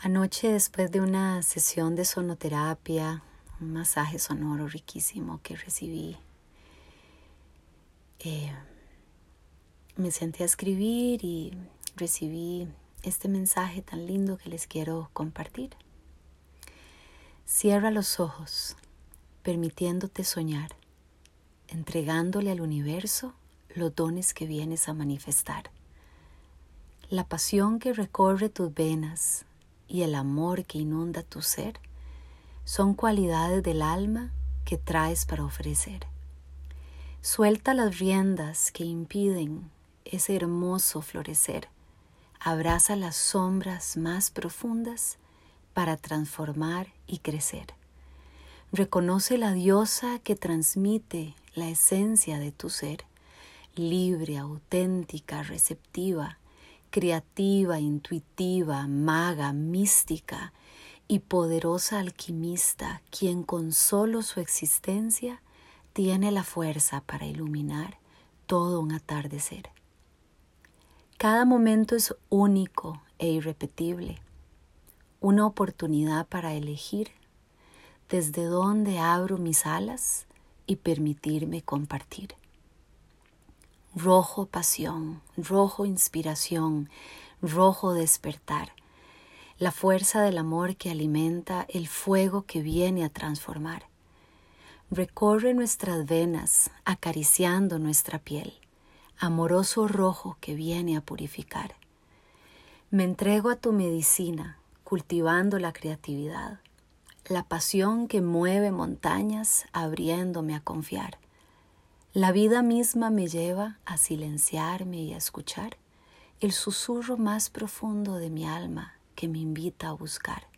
Anoche 0.00 0.52
después 0.52 0.92
de 0.92 1.00
una 1.00 1.42
sesión 1.42 1.96
de 1.96 2.04
sonoterapia, 2.04 3.24
un 3.60 3.72
masaje 3.72 4.20
sonoro 4.20 4.68
riquísimo 4.68 5.40
que 5.42 5.56
recibí, 5.56 6.16
eh, 8.20 8.52
me 9.96 10.12
senté 10.12 10.44
a 10.44 10.46
escribir 10.46 11.24
y 11.24 11.52
recibí 11.96 12.68
este 13.02 13.26
mensaje 13.26 13.82
tan 13.82 14.06
lindo 14.06 14.38
que 14.38 14.48
les 14.48 14.68
quiero 14.68 15.10
compartir. 15.14 15.70
Cierra 17.44 17.90
los 17.90 18.20
ojos, 18.20 18.76
permitiéndote 19.42 20.22
soñar, 20.22 20.76
entregándole 21.66 22.52
al 22.52 22.60
universo 22.60 23.34
los 23.74 23.96
dones 23.96 24.32
que 24.32 24.46
vienes 24.46 24.88
a 24.88 24.94
manifestar. 24.94 25.72
La 27.10 27.26
pasión 27.26 27.80
que 27.80 27.92
recorre 27.92 28.48
tus 28.48 28.72
venas 28.72 29.44
y 29.88 30.02
el 30.02 30.14
amor 30.14 30.64
que 30.64 30.78
inunda 30.78 31.22
tu 31.22 31.42
ser 31.42 31.80
son 32.64 32.94
cualidades 32.94 33.62
del 33.62 33.82
alma 33.82 34.30
que 34.64 34.76
traes 34.76 35.24
para 35.24 35.44
ofrecer. 35.44 36.06
Suelta 37.22 37.74
las 37.74 37.98
riendas 37.98 38.70
que 38.70 38.84
impiden 38.84 39.70
ese 40.04 40.36
hermoso 40.36 41.00
florecer. 41.00 41.68
Abraza 42.38 42.94
las 42.94 43.16
sombras 43.16 43.96
más 43.96 44.30
profundas 44.30 45.18
para 45.74 45.96
transformar 45.96 46.88
y 47.06 47.18
crecer. 47.18 47.74
Reconoce 48.72 49.38
la 49.38 49.52
diosa 49.52 50.18
que 50.18 50.36
transmite 50.36 51.34
la 51.54 51.68
esencia 51.68 52.38
de 52.38 52.52
tu 52.52 52.70
ser, 52.70 53.04
libre, 53.74 54.38
auténtica, 54.38 55.42
receptiva, 55.42 56.37
creativa, 56.90 57.80
intuitiva, 57.80 58.86
maga, 58.86 59.52
mística 59.52 60.52
y 61.06 61.20
poderosa 61.20 61.98
alquimista, 61.98 63.02
quien 63.10 63.42
con 63.42 63.72
solo 63.72 64.22
su 64.22 64.40
existencia 64.40 65.42
tiene 65.92 66.30
la 66.30 66.44
fuerza 66.44 67.00
para 67.00 67.26
iluminar 67.26 67.98
todo 68.46 68.80
un 68.80 68.92
atardecer. 68.92 69.70
Cada 71.16 71.44
momento 71.44 71.96
es 71.96 72.14
único 72.28 73.02
e 73.18 73.28
irrepetible, 73.28 74.20
una 75.20 75.46
oportunidad 75.46 76.26
para 76.28 76.54
elegir 76.54 77.10
desde 78.08 78.44
dónde 78.44 78.98
abro 78.98 79.38
mis 79.38 79.66
alas 79.66 80.26
y 80.66 80.76
permitirme 80.76 81.62
compartir 81.62 82.34
rojo 83.98 84.46
pasión, 84.46 85.20
rojo 85.36 85.84
inspiración, 85.84 86.88
rojo 87.42 87.94
despertar, 87.94 88.72
la 89.58 89.72
fuerza 89.72 90.22
del 90.22 90.38
amor 90.38 90.76
que 90.76 90.90
alimenta 90.90 91.66
el 91.68 91.88
fuego 91.88 92.42
que 92.42 92.62
viene 92.62 93.04
a 93.04 93.08
transformar. 93.08 93.86
Recorre 94.90 95.52
nuestras 95.52 96.06
venas 96.06 96.70
acariciando 96.84 97.80
nuestra 97.80 98.20
piel, 98.20 98.54
amoroso 99.18 99.88
rojo 99.88 100.36
que 100.40 100.54
viene 100.54 100.96
a 100.96 101.00
purificar. 101.00 101.74
Me 102.90 103.02
entrego 103.02 103.50
a 103.50 103.56
tu 103.56 103.72
medicina, 103.72 104.58
cultivando 104.84 105.58
la 105.58 105.72
creatividad, 105.72 106.60
la 107.28 107.42
pasión 107.42 108.06
que 108.06 108.22
mueve 108.22 108.70
montañas, 108.70 109.66
abriéndome 109.72 110.54
a 110.54 110.60
confiar 110.60 111.18
la 112.18 112.32
vida 112.32 112.62
misma 112.62 113.10
me 113.10 113.28
lleva 113.28 113.78
a 113.84 113.96
silenciarme 113.96 115.00
y 115.02 115.12
a 115.12 115.18
escuchar 115.18 115.76
el 116.40 116.50
susurro 116.50 117.16
más 117.16 117.48
profundo 117.48 118.16
de 118.16 118.28
mi 118.28 118.44
alma 118.44 118.94
que 119.14 119.28
me 119.28 119.38
invita 119.38 119.90
a 119.90 119.92
buscar 119.92 120.48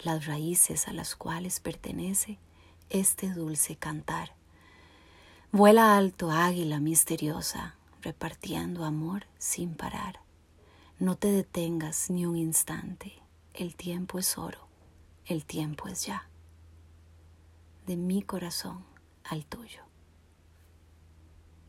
las 0.00 0.26
raíces 0.26 0.88
a 0.88 0.92
las 0.92 1.14
cuales 1.14 1.60
pertenece 1.60 2.40
este 2.88 3.32
dulce 3.32 3.76
cantar. 3.76 4.34
Vuela 5.52 5.96
alto, 5.96 6.32
águila 6.32 6.80
misteriosa, 6.80 7.76
repartiendo 8.02 8.84
amor 8.84 9.26
sin 9.38 9.76
parar. 9.76 10.18
No 10.98 11.14
te 11.14 11.30
detengas 11.30 12.10
ni 12.10 12.26
un 12.26 12.34
instante, 12.34 13.12
el 13.54 13.76
tiempo 13.76 14.18
es 14.18 14.36
oro, 14.36 14.66
el 15.24 15.44
tiempo 15.44 15.86
es 15.86 16.06
ya. 16.06 16.28
De 17.86 17.94
mi 17.94 18.22
corazón 18.22 18.84
al 19.22 19.44
tuyo. 19.44 19.89